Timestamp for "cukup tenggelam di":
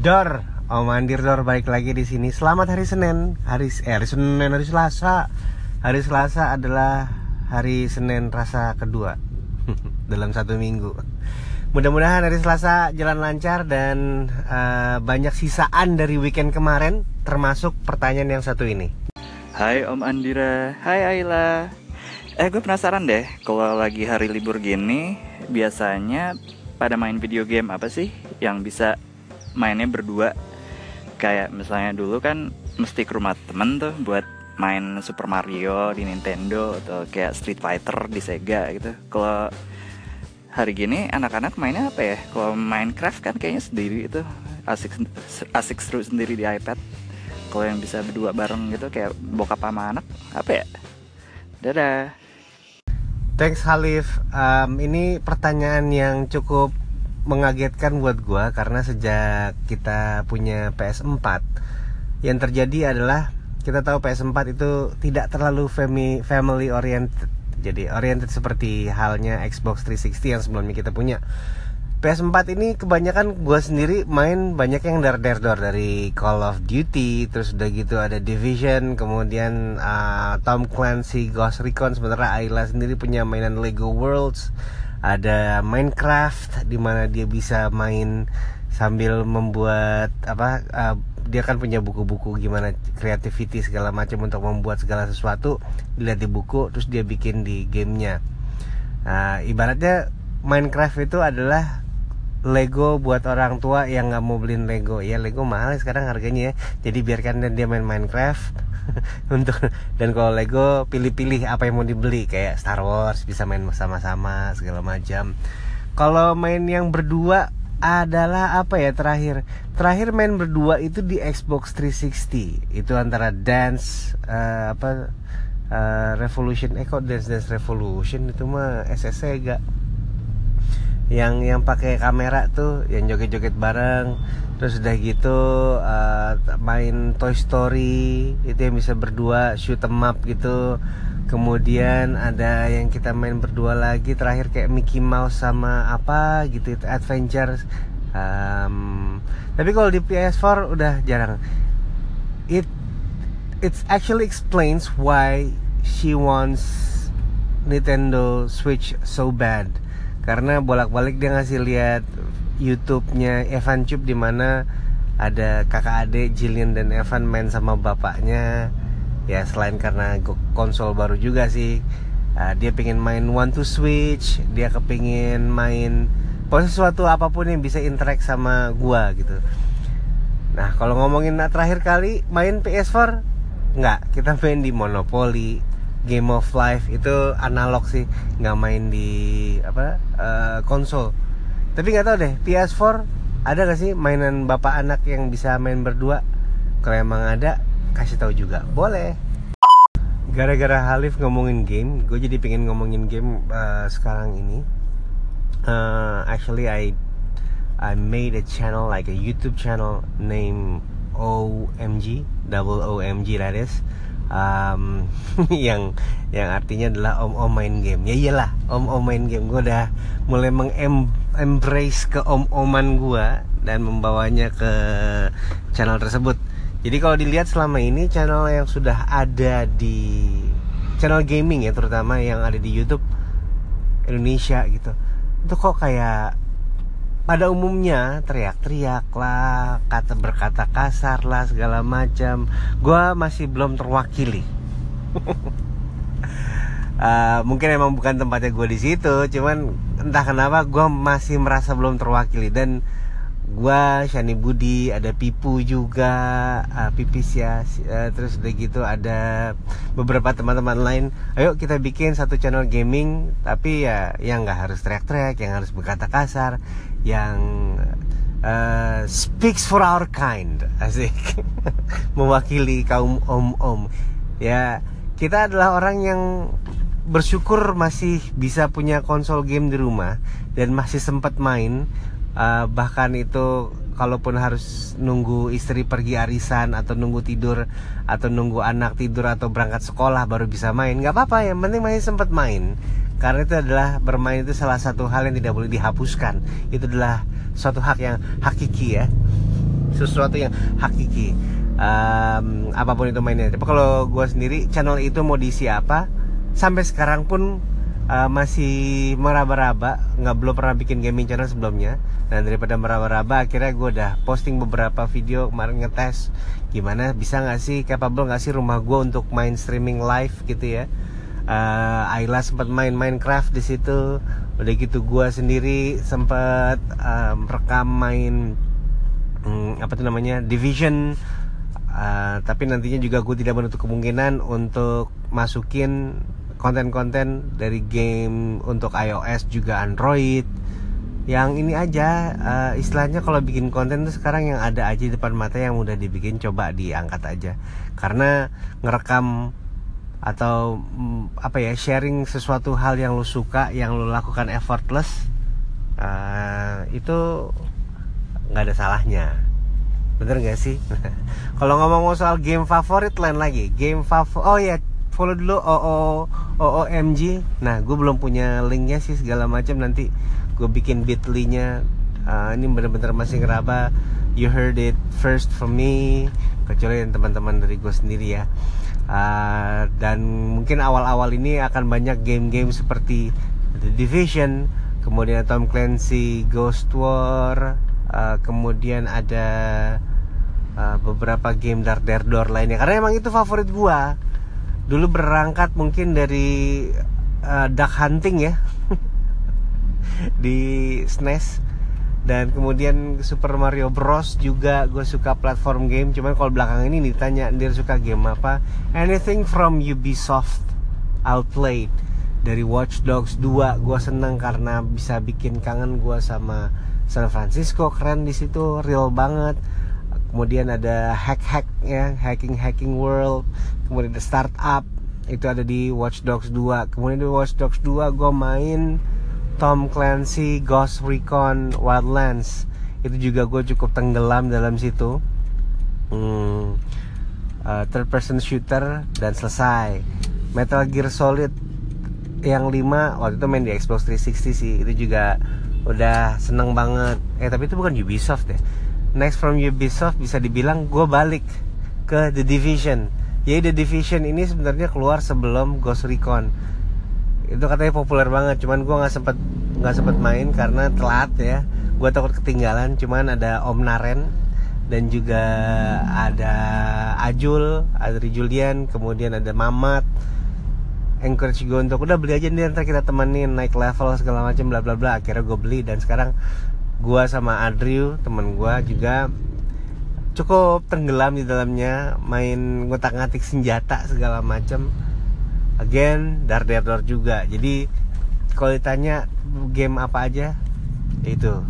480.36-481.44